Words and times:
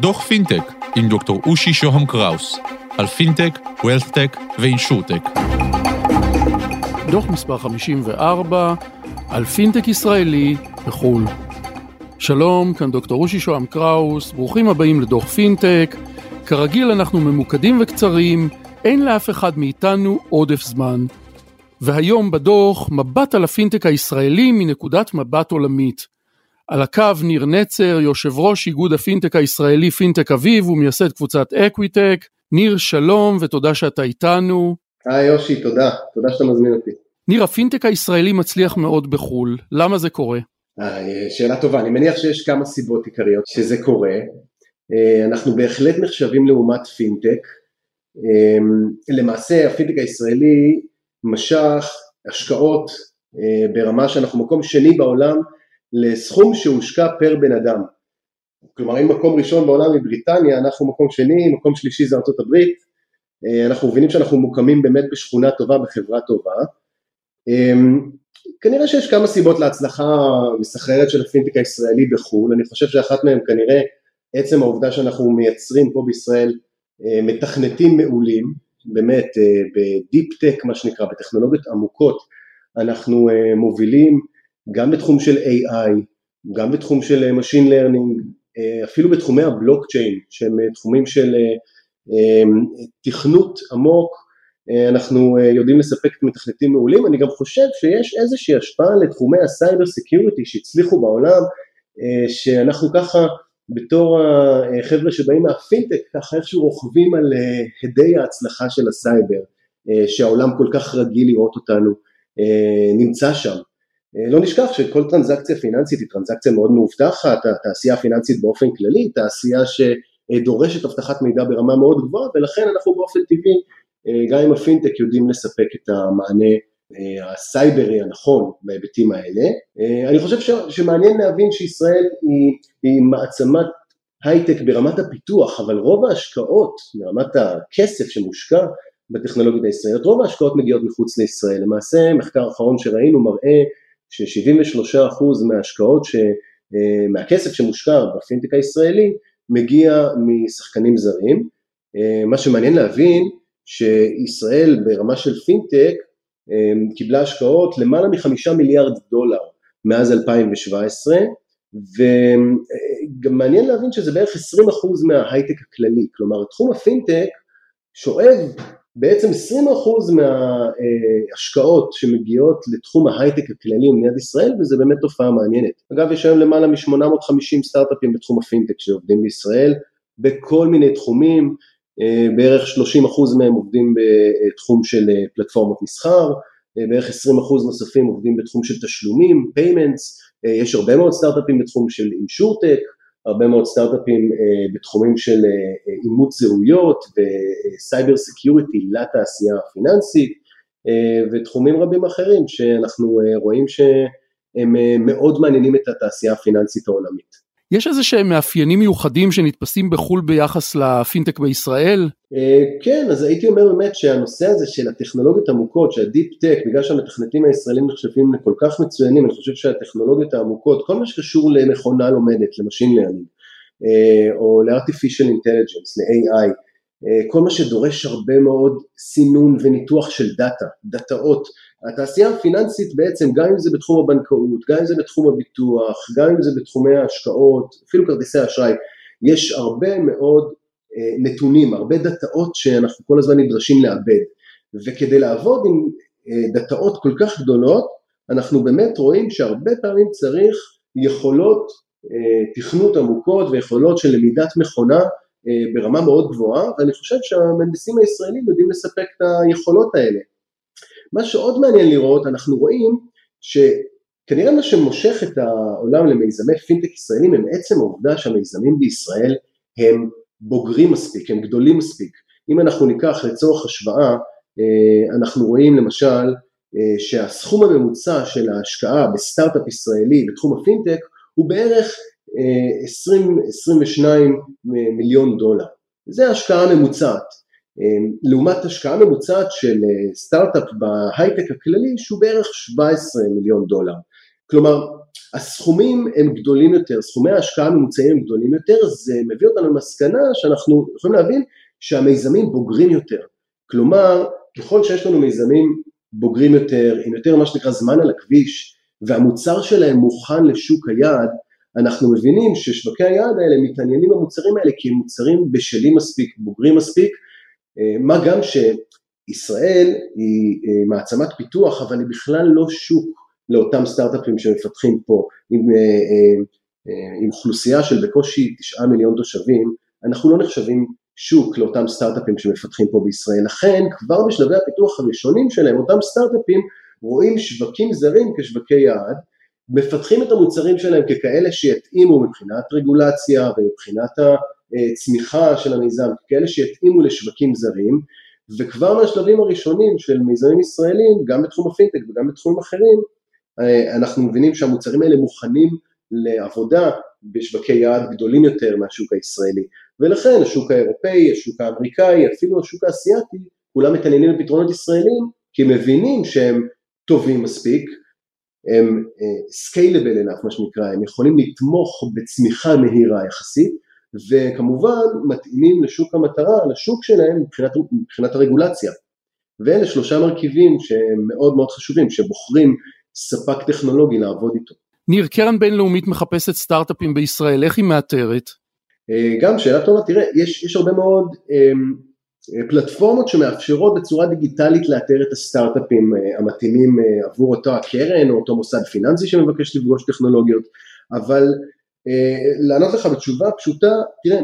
דוח 0.00 0.22
פינטק 0.22 0.72
עם 0.96 1.08
דוקטור 1.08 1.40
אושי 1.46 1.72
שוהם 1.72 2.06
קראוס 2.06 2.58
על 2.98 3.06
פינטק, 3.06 3.58
WealthTech 3.84 4.36
ו 4.58 4.64
InsurTech. 4.64 5.22
דוח 7.10 7.26
מספר 7.30 7.58
54 7.58 8.74
על 9.28 9.44
פינטק 9.44 9.88
ישראלי 9.88 10.56
בחו"ל. 10.86 11.24
שלום, 12.18 12.74
כאן 12.74 12.90
דוקטור 12.90 13.22
אושי 13.22 13.40
שוהם 13.40 13.66
קראוס, 13.66 14.32
ברוכים 14.32 14.68
הבאים 14.68 15.00
לדוח 15.00 15.24
פינטק. 15.24 15.96
כרגיל 16.46 16.90
אנחנו 16.90 17.20
ממוקדים 17.20 17.78
וקצרים, 17.80 18.48
אין 18.84 19.04
לאף 19.04 19.30
אחד 19.30 19.58
מאיתנו 19.58 20.18
עודף 20.28 20.62
זמן. 20.62 21.06
והיום 21.80 22.30
בדוח 22.30 22.88
מבט 22.90 23.34
על 23.34 23.44
הפינטק 23.44 23.86
הישראלי 23.86 24.52
מנקודת 24.52 25.14
מבט 25.14 25.52
עולמית. 25.52 26.13
על 26.68 26.82
הקו 26.82 27.12
ניר 27.24 27.46
נצר, 27.46 28.00
יושב 28.00 28.38
ראש 28.38 28.66
איגוד 28.66 28.92
הפינטק 28.92 29.36
הישראלי 29.36 29.90
Fintech 29.90 30.30
Aviv 30.30 30.68
ומייסד 30.68 31.12
קבוצת 31.12 31.52
אקוויטק. 31.52 32.24
ניר 32.52 32.76
שלום 32.76 33.36
ותודה 33.40 33.74
שאתה 33.74 34.02
איתנו. 34.02 34.76
היי 35.06 35.26
אושי, 35.26 35.62
תודה, 35.62 35.90
תודה 36.14 36.28
שאתה 36.32 36.44
מזמין 36.44 36.72
אותי. 36.72 36.90
ניר, 37.28 37.44
הפינטק 37.44 37.84
הישראלי 37.84 38.32
מצליח 38.32 38.76
מאוד 38.76 39.10
בחו"ל, 39.10 39.58
למה 39.72 39.98
זה 39.98 40.10
קורה? 40.10 40.38
אה, 40.80 41.06
שאלה 41.30 41.60
טובה, 41.60 41.80
אני 41.80 41.90
מניח 41.90 42.16
שיש 42.16 42.46
כמה 42.46 42.64
סיבות 42.64 43.06
עיקריות 43.06 43.46
שזה 43.46 43.82
קורה. 43.82 44.14
אה, 44.92 45.24
אנחנו 45.24 45.56
בהחלט 45.56 45.94
נחשבים 45.98 46.48
לאומת 46.48 46.86
פינטק. 46.86 47.46
אה, 48.16 48.58
למעשה 49.16 49.66
הפינטק 49.66 49.98
הישראלי 49.98 50.80
משך 51.24 51.90
השקעות 52.28 52.90
ברמה 53.74 54.08
שאנחנו 54.08 54.44
מקום 54.44 54.62
שני 54.62 54.96
בעולם 54.96 55.36
לסכום 55.94 56.54
שהושקע 56.54 57.06
פר 57.18 57.36
בן 57.40 57.52
אדם. 57.52 57.82
כלומר 58.76 59.00
אם 59.00 59.08
מקום 59.08 59.38
ראשון 59.38 59.66
בעולם 59.66 59.96
מבריטניה, 59.96 60.58
אנחנו 60.58 60.88
מקום 60.88 61.10
שני, 61.10 61.54
מקום 61.54 61.76
שלישי 61.76 62.06
זה 62.06 62.16
ארצות 62.16 62.40
הברית, 62.40 62.78
אנחנו 63.66 63.88
מבינים 63.88 64.10
שאנחנו 64.10 64.40
מוקמים 64.40 64.82
באמת 64.82 65.04
בשכונה 65.12 65.50
טובה, 65.50 65.78
בחברה 65.78 66.20
טובה. 66.20 66.52
כנראה 68.60 68.86
שיש 68.86 69.10
כמה 69.10 69.26
סיבות 69.26 69.60
להצלחה 69.60 70.04
המסחררת 70.56 71.10
של 71.10 71.20
הפינטק 71.20 71.56
הישראלי 71.56 72.06
בחו"ל, 72.06 72.52
אני 72.54 72.64
חושב 72.64 72.86
שאחת 72.86 73.24
מהן 73.24 73.38
כנראה 73.46 73.80
עצם 74.34 74.62
העובדה 74.62 74.92
שאנחנו 74.92 75.30
מייצרים 75.30 75.92
פה 75.92 76.02
בישראל 76.06 76.54
אה, 77.04 77.22
מתכנתים 77.22 77.96
מעולים, 77.96 78.44
באמת 78.84 79.24
אה, 79.38 79.62
ב 79.74 79.87
deep 79.87 80.40
tech 80.40 80.64
מה 80.64 80.74
שנקרא, 80.74 81.06
בטכנולוגיות 81.06 81.66
עמוקות, 81.66 82.16
אנחנו 82.76 83.28
אה, 83.28 83.54
מובילים 83.54 84.20
גם 84.72 84.90
בתחום 84.90 85.20
של 85.20 85.36
AI, 85.36 86.00
גם 86.56 86.72
בתחום 86.72 87.02
של 87.02 87.38
Machine 87.38 87.68
Learning, 87.68 88.22
אפילו 88.84 89.10
בתחומי 89.10 89.42
הבלוקצ'יין 89.42 90.18
שהם 90.30 90.56
תחומים 90.74 91.06
של 91.06 91.34
תכנות 93.04 93.60
עמוק 93.72 94.24
אה, 94.70 94.88
אנחנו 94.88 95.38
אה, 95.38 95.46
יודעים 95.46 95.78
לספק 95.78 96.22
מתכנתים 96.22 96.72
מעולים, 96.72 97.06
אני 97.06 97.18
גם 97.18 97.28
חושב 97.28 97.66
שיש 97.80 98.14
איזושהי 98.20 98.56
השפעה 98.56 98.96
לתחומי 99.02 99.38
ה 99.44 99.51
cyber 99.51 99.86
security 99.86 100.44
שהצליחו 100.44 101.00
בעולם, 101.00 101.42
אה, 102.00 102.28
שאנחנו 102.28 102.88
ככה 102.94 103.26
בתור 103.68 104.20
החבר'ה 104.80 105.12
שבאים 105.12 105.42
מהפינטק 105.42 106.00
ככה 106.14 106.36
איכשהו 106.36 106.62
רוכבים 106.62 107.14
על 107.14 107.32
הדי 107.84 108.16
ההצלחה 108.16 108.70
של 108.70 108.88
הסייבר, 108.88 109.42
שהעולם 110.06 110.48
כל 110.58 110.66
כך 110.72 110.94
רגיל 110.94 111.28
לראות 111.28 111.52
אותנו, 111.56 111.94
נמצא 112.98 113.32
שם. 113.34 113.56
לא 114.30 114.40
נשכח 114.40 114.72
שכל 114.72 115.04
טרנזקציה 115.10 115.56
פיננסית 115.56 116.00
היא 116.00 116.08
טרנזקציה 116.10 116.52
מאוד 116.52 116.70
מאובטחת, 116.70 117.38
התעשייה 117.46 117.94
הפיננסית 117.94 118.40
באופן 118.40 118.66
כללי, 118.76 119.08
תעשייה 119.14 119.60
שדורשת 119.66 120.84
אבטחת 120.84 121.22
מידע 121.22 121.44
ברמה 121.44 121.76
מאוד 121.76 121.96
גבוהה 122.08 122.28
ולכן 122.34 122.68
אנחנו 122.68 122.94
באופן 122.94 123.20
טבעי 123.28 123.60
אה, 124.08 124.26
גם 124.30 124.38
עם 124.38 124.52
הפינטק 124.52 125.00
יודעים 125.00 125.30
לספק 125.30 125.66
את 125.74 125.88
המענה 125.88 126.54
אה, 126.96 127.32
הסייברי 127.32 128.00
הנכון 128.00 128.50
בהיבטים 128.62 129.12
האלה. 129.12 129.42
אה, 129.80 130.08
אני 130.08 130.18
חושב 130.18 130.54
שמעניין 130.68 131.16
להבין 131.18 131.52
שישראל 131.52 132.04
היא, 132.22 132.52
היא 132.82 133.02
מעצמת 133.02 133.66
הייטק 134.24 134.62
ברמת 134.66 134.98
הפיתוח, 134.98 135.60
אבל 135.60 135.78
רוב 135.78 136.04
ההשקעות 136.04 136.76
ברמת 136.94 137.36
הכסף 137.36 138.04
שמושקע 138.04 138.66
בטכנולוגיות 139.10 139.64
הישראליות, 139.64 140.06
רוב 140.06 140.22
ההשקעות 140.22 140.56
מגיעות 140.56 140.82
מחוץ 140.84 141.18
לישראל. 141.18 141.62
למעשה 141.62 142.14
מחקר 142.14 142.48
אחרון 142.48 142.78
שראינו 142.78 143.20
מראה 143.20 143.62
ש-73% 144.16 145.48
מההשקעות, 145.48 146.04
ש, 146.04 146.16
מהכסף 147.12 147.52
שמושקע 147.52 148.00
בפינטק 148.16 148.54
הישראלי 148.54 149.12
מגיע 149.50 150.08
משחקנים 150.26 150.96
זרים. 150.96 151.48
מה 152.26 152.38
שמעניין 152.38 152.74
להבין 152.74 153.22
שישראל 153.64 154.80
ברמה 154.84 155.16
של 155.16 155.34
פינטק 155.46 155.94
אמ, 156.50 156.88
קיבלה 156.94 157.20
השקעות 157.20 157.78
למעלה 157.78 158.08
מחמישה 158.08 158.52
מיליארד 158.52 158.92
דולר 159.10 159.38
מאז 159.84 160.12
2017 160.12 161.16
וגם 161.74 163.38
מעניין 163.38 163.66
להבין 163.66 163.92
שזה 163.92 164.12
בערך 164.12 164.28
20% 164.28 164.36
מההייטק 165.06 165.54
הכללי, 165.68 166.06
כלומר 166.14 166.44
תחום 166.50 166.72
הפינטק 166.72 167.28
שואב 167.94 168.38
בעצם 168.96 169.28
20% 169.28 169.32
מההשקעות 170.14 171.92
שמגיעות 171.92 172.60
לתחום 172.76 173.06
ההייטק 173.06 173.50
הכללי 173.50 173.88
במדינת 173.92 174.16
ישראל 174.16 174.52
וזה 174.60 174.76
באמת 174.76 174.98
תופעה 175.00 175.30
מעניינת. 175.30 175.82
אגב 175.92 176.12
יש 176.12 176.26
היום 176.26 176.38
למעלה 176.38 176.66
מ-850 176.66 177.62
סטארט-אפים 177.64 178.12
בתחום 178.12 178.38
הפינטק 178.38 178.74
שעובדים 178.78 179.22
בישראל 179.22 179.74
בכל 180.18 180.68
מיני 180.68 180.94
תחומים, 180.94 181.56
אה, 182.00 182.28
בערך 182.36 182.62
30% 182.66 183.38
מהם 183.38 183.52
עובדים 183.52 183.94
בתחום 183.96 184.84
של 184.84 185.10
אה, 185.10 185.24
פלטפורמות 185.34 185.82
מסחר, 185.82 186.28
אה, 186.78 186.84
בערך 186.90 187.08
20% 187.08 187.64
נוספים 187.66 188.06
עובדים 188.06 188.36
בתחום 188.36 188.64
של 188.64 188.74
תשלומים, 188.86 189.50
payments, 189.58 190.24
יש 190.62 190.74
הרבה 190.74 190.96
מאוד 190.96 191.12
סטארט-אפים 191.12 191.58
בתחום 191.58 191.88
של 191.88 192.10
InsurTech, 192.20 192.78
הרבה 193.26 193.46
מאוד 193.46 193.64
סטארט-אפים 193.64 194.30
בתחומים 194.74 195.16
של 195.16 195.40
אימות 196.04 196.32
זהויות 196.32 197.04
ו 197.14 197.31
cyber 197.31 198.16
security 198.16 198.86
לתעשייה 198.90 199.54
הפיננסית 199.56 200.32
ותחומים 201.32 201.82
רבים 201.82 202.04
אחרים 202.04 202.48
שאנחנו 202.48 203.20
רואים 203.42 203.68
שהם 203.68 204.72
מאוד 205.06 205.40
מעניינים 205.40 205.76
את 205.76 205.88
התעשייה 205.88 206.32
הפיננסית 206.32 206.88
העולמית. 206.88 207.43
יש 207.70 207.86
איזה 207.86 208.02
שהם 208.02 208.28
מאפיינים 208.28 208.78
מיוחדים 208.78 209.32
שנתפסים 209.32 209.90
בחו"ל 209.90 210.20
ביחס 210.20 210.74
לפינטק 210.74 211.38
בישראל? 211.38 212.08
אה, 212.34 212.64
כן, 212.82 213.06
אז 213.10 213.22
הייתי 213.22 213.48
אומר 213.48 213.72
באמת 213.72 213.94
שהנושא 213.94 214.46
הזה 214.46 214.66
של 214.66 214.88
הטכנולוגיות 214.88 215.48
העמוקות, 215.48 215.92
שה 215.92 216.13
deep 216.13 216.40
tech, 216.40 216.58
בגלל 216.66 216.82
שהמתכנתים 216.82 217.44
הישראלים 217.44 217.86
נחשבים 217.86 218.34
לכל 218.34 218.52
כך 218.60 218.80
מצוינים, 218.80 219.24
אני 219.24 219.34
חושב 219.34 219.54
שהטכנולוגיות 219.54 220.34
העמוקות, 220.34 220.86
כל 220.86 220.94
מה 220.94 221.06
שקשור 221.06 221.50
למכונה 221.52 222.10
לומדת, 222.10 222.58
ל 222.58 222.63
machine 222.63 222.96
learning, 222.96 223.26
אה, 223.84 224.36
או 224.36 224.62
ל-artificial 224.62 225.26
intelligence, 225.26 225.90
ל-AI, 225.96 226.48
כל 227.28 227.40
מה 227.40 227.50
שדורש 227.50 228.06
הרבה 228.06 228.38
מאוד 228.38 228.82
סינון 228.98 229.56
וניתוח 229.62 230.10
של 230.10 230.24
דאטה, 230.38 230.66
דאטאות, 230.84 231.48
התעשייה 231.92 232.28
הפיננסית 232.28 232.96
בעצם, 232.96 233.32
גם 233.34 233.44
אם 233.44 233.58
זה 233.58 233.70
בתחום 233.72 234.04
הבנקאות, 234.04 234.60
גם 234.70 234.78
אם 234.78 234.86
זה 234.86 234.94
בתחום 234.98 235.28
הביטוח, 235.28 235.96
גם 236.16 236.30
אם 236.30 236.42
זה 236.42 236.50
בתחומי 236.60 236.96
ההשקעות, 236.96 237.74
אפילו 237.88 238.06
כרטיסי 238.06 238.44
אשראי, 238.44 238.72
יש 239.22 239.52
הרבה 239.52 239.98
מאוד 239.98 240.52
אה, 240.96 241.16
נתונים, 241.18 241.74
הרבה 241.74 241.98
דאטאות 241.98 242.54
שאנחנו 242.54 243.06
כל 243.06 243.18
הזמן 243.18 243.40
נדרשים 243.40 243.84
לאבד, 243.84 244.24
וכדי 244.86 245.18
לעבוד 245.18 245.62
עם 245.66 245.88
אה, 246.28 246.52
דאטאות 246.52 246.98
כל 247.02 247.12
כך 247.20 247.40
גדולות, 247.40 247.84
אנחנו 248.30 248.64
באמת 248.64 248.98
רואים 248.98 249.30
שהרבה 249.30 249.70
פעמים 249.82 250.06
צריך 250.10 250.56
יכולות 250.96 251.66
אה, 252.04 252.52
תכנות 252.54 252.96
עמוקות 252.96 253.50
ויכולות 253.50 253.98
של 253.98 254.08
למידת 254.16 254.48
מכונה 254.56 255.00
ברמה 255.74 256.00
מאוד 256.00 256.30
גבוהה, 256.32 256.70
ואני 256.78 256.92
חושב 256.92 257.16
שהמהנדסים 257.22 257.98
הישראלים 257.98 258.44
יודעים 258.48 258.70
לספק 258.70 259.06
את 259.16 259.26
היכולות 259.42 259.94
האלה. 259.94 260.20
מה 261.12 261.24
שעוד 261.24 261.60
מעניין 261.60 261.90
לראות, 261.90 262.26
אנחנו 262.26 262.56
רואים 262.56 262.98
שכנראה 263.40 264.52
מה 264.52 264.62
שמושך 264.62 265.22
את 265.22 265.38
העולם 265.38 266.06
למיזמי 266.06 266.58
פינטק 266.58 266.92
ישראלים 266.94 267.34
הם 267.34 267.44
עצם 267.52 267.74
העובדה 267.74 268.18
שהמיזמים 268.18 268.78
בישראל 268.78 269.34
הם 269.78 270.10
בוגרים 270.40 270.92
מספיק, 270.92 271.30
הם 271.30 271.40
גדולים 271.40 271.78
מספיק. 271.78 272.12
אם 272.50 272.60
אנחנו 272.60 272.86
ניקח 272.86 273.24
לצורך 273.24 273.64
השוואה, 273.64 274.16
אה, 274.58 275.16
אנחנו 275.16 275.46
רואים 275.46 275.76
למשל 275.76 276.26
אה, 276.76 276.98
שהסכום 276.98 277.64
הממוצע 277.64 278.24
של 278.24 278.48
ההשקעה 278.50 279.10
בסטארט-אפ 279.14 279.68
ישראלי 279.68 280.26
בתחום 280.28 280.60
הפינטק 280.60 281.00
הוא 281.34 281.48
בערך 281.48 281.96
20-22 282.34 284.04
אה, 284.04 284.92
מיליון 284.96 285.36
דולר. 285.38 285.64
זה 286.06 286.30
השקעה 286.30 286.74
ממוצעת. 286.74 287.44
אמ, 287.78 288.12
לעומת 288.22 288.64
השקעה 288.64 288.96
ממוצעת 288.96 289.46
של 289.50 289.74
אה, 289.84 290.14
סטארט-אפ 290.14 290.62
בהייטק 290.78 291.50
הכללי 291.50 291.94
שהוא 291.96 292.20
בערך 292.20 292.46
17 292.52 293.22
מיליון 293.34 293.64
דולר. 293.68 293.94
כלומר 294.50 294.86
הסכומים 295.34 296.06
הם 296.16 296.34
גדולים 296.34 296.74
יותר, 296.74 297.02
סכומי 297.02 297.30
ההשקעה 297.30 297.66
הממוצעים 297.66 298.10
הם 298.10 298.20
גדולים 298.24 298.54
יותר, 298.54 298.86
זה 298.88 299.14
מביא 299.28 299.48
אותנו 299.48 299.68
למסקנה 299.68 300.18
שאנחנו 300.34 300.86
יכולים 300.98 301.16
להבין 301.16 301.42
שהמיזמים 301.80 302.52
בוגרים 302.52 302.90
יותר. 302.90 303.20
כלומר, 303.70 304.26
ככל 304.58 304.84
שיש 304.84 305.06
לנו 305.06 305.18
מיזמים 305.18 305.82
בוגרים 306.12 306.54
יותר, 306.54 306.96
עם 307.04 307.14
יותר 307.16 307.36
מה 307.36 307.46
שנקרא 307.46 307.70
זמן 307.70 308.00
על 308.00 308.10
הכביש, 308.10 308.76
והמוצר 309.06 309.62
שלהם 309.62 309.96
מוכן 309.96 310.44
לשוק 310.44 310.88
היעד, 310.88 311.28
אנחנו 311.76 312.12
מבינים 312.12 312.54
ששווקי 312.54 313.04
היעד 313.04 313.36
האלה 313.38 313.70
מתעניינים 313.70 314.10
במוצרים 314.10 314.56
האלה 314.56 314.70
כי 314.76 314.88
הם 314.88 314.94
מוצרים 314.94 315.52
בשלים 315.52 315.96
מספיק, 315.96 316.34
בוגרים 316.38 316.76
מספיק, 316.76 317.12
אה, 317.78 317.98
מה 318.00 318.24
גם 318.26 318.38
שישראל 318.42 319.94
היא 320.14 320.60
אה, 320.66 320.86
מעצמת 320.88 321.28
פיתוח 321.36 321.82
אבל 321.82 321.98
היא 321.98 322.06
בכלל 322.10 322.46
לא 322.46 322.66
שוק 322.70 323.06
לאותם 323.48 323.86
סטארט-אפים 323.86 324.38
שמפתחים 324.38 325.00
פה. 325.06 325.28
עם, 325.50 325.60
אה, 325.70 326.42
עם 327.22 327.28
אוכלוסייה 327.32 327.82
של 327.82 328.06
בקושי 328.06 328.56
תשעה 328.56 328.86
מיליון 328.86 329.14
תושבים, 329.16 329.74
אנחנו 330.04 330.30
לא 330.30 330.44
נחשבים 330.44 330.86
שוק 331.16 331.58
לאותם 331.58 331.88
סטארט-אפים 331.88 332.38
שמפתחים 332.38 332.86
פה 332.90 333.00
בישראל, 333.04 333.44
לכן 333.44 333.82
כבר 333.90 334.26
בשלבי 334.26 334.54
הפיתוח 334.56 335.00
הראשונים 335.00 335.50
שלהם 335.50 335.76
אותם 335.76 335.98
סטארט-אפים 336.02 336.60
רואים 337.02 337.38
שווקים 337.38 337.92
זרים 337.92 338.32
כשווקי 338.36 338.80
יעד 338.80 339.16
מפתחים 339.68 340.22
את 340.22 340.32
המוצרים 340.32 340.78
שלהם 340.78 341.02
ככאלה 341.02 341.52
שיתאימו 341.52 342.20
מבחינת 342.20 342.72
רגולציה 342.72 343.50
ומבחינת 343.58 344.10
הצמיחה 344.92 345.56
של 345.56 345.72
המיזם, 345.72 346.08
כאלה 346.28 346.48
שיתאימו 346.48 347.02
לשווקים 347.02 347.54
זרים, 347.54 348.00
וכבר 348.58 348.94
מהשלבים 348.94 349.40
הראשונים 349.40 349.98
של 349.98 350.18
מיזמים 350.18 350.60
ישראלים, 350.60 351.24
גם 351.24 351.42
בתחום 351.42 351.70
הפינטק 351.70 352.00
וגם 352.08 352.28
בתחומים 352.28 352.58
אחרים, 352.58 353.00
אנחנו 353.96 354.22
מבינים 354.22 354.54
שהמוצרים 354.54 355.02
האלה 355.02 355.16
מוכנים 355.16 355.68
לעבודה 356.10 356.90
בשווקי 357.22 357.72
יעד 357.72 358.10
גדולים 358.10 358.44
יותר 358.44 358.76
מהשוק 358.76 359.12
הישראלי, 359.12 359.66
ולכן 360.00 360.42
השוק 360.42 360.70
האירופאי, 360.70 361.32
השוק 361.32 361.60
האמריקאי, 361.60 362.26
אפילו 362.26 362.60
השוק 362.60 362.84
האסייתי, 362.84 363.36
כולם 363.72 363.92
מתעניינים 363.92 364.38
בפתרונות 364.38 364.70
ישראלים, 364.70 365.28
כי 365.52 365.62
הם 365.62 365.68
מבינים 365.68 366.24
שהם 366.24 366.68
טובים 367.04 367.42
מספיק, 367.42 367.90
הם 368.72 369.04
סקיילבל 369.50 370.16
uh, 370.16 370.24
enough 370.24 370.40
מה 370.44 370.50
שנקרא, 370.50 370.84
הם 370.94 371.04
יכולים 371.04 371.36
לתמוך 371.38 372.10
בצמיחה 372.14 372.76
מהירה 372.76 373.26
יחסית 373.26 373.72
וכמובן 374.30 375.06
מתאימים 375.28 375.84
לשוק 375.84 376.14
המטרה, 376.14 376.58
לשוק 376.72 377.04
שלהם 377.04 377.40
מבחינת, 377.42 377.70
מבחינת 377.92 378.34
הרגולציה 378.34 378.92
ואלה 379.60 379.86
שלושה 379.86 380.18
מרכיבים 380.18 380.76
שהם 380.80 381.26
מאוד 381.28 381.56
מאוד 381.56 381.70
חשובים, 381.70 382.10
שבוחרים 382.10 382.76
ספק 383.14 383.66
טכנולוגי 383.66 384.18
לעבוד 384.18 384.52
איתו. 384.54 384.74
ניר, 385.08 385.26
קרן 385.26 385.58
בינלאומית 385.58 386.06
מחפשת 386.06 386.52
סטארט-אפים 386.52 387.14
בישראל, 387.14 387.64
איך 387.64 387.78
היא 387.78 387.84
מאתרת? 387.84 388.48
Uh, 389.10 389.42
גם 389.42 389.58
שאלה 389.58 389.86
טובה, 389.86 390.00
תראה, 390.06 390.24
יש, 390.42 390.64
יש 390.64 390.76
הרבה 390.76 390.92
מאוד 390.92 391.26
um, 391.34 392.13
פלטפורמות 392.70 393.28
שמאפשרות 393.28 393.94
בצורה 393.94 394.26
דיגיטלית 394.26 394.88
לאתר 394.88 395.22
את 395.28 395.32
הסטארט-אפים 395.32 396.16
אה, 396.16 396.38
המתאימים 396.38 396.96
אה, 396.98 397.30
עבור 397.30 397.56
אותו 397.56 397.70
הקרן 397.70 398.30
או 398.30 398.36
אותו 398.36 398.56
מוסד 398.56 398.82
פיננסי 398.82 399.26
שמבקש 399.26 399.76
לפגוש 399.76 400.04
טכנולוגיות, 400.06 400.62
אבל 401.12 401.42
אה, 402.08 402.66
לענות 402.68 402.94
לך 402.94 403.06
בתשובה 403.06 403.50
פשוטה, 403.58 403.92
תראה, 404.24 404.40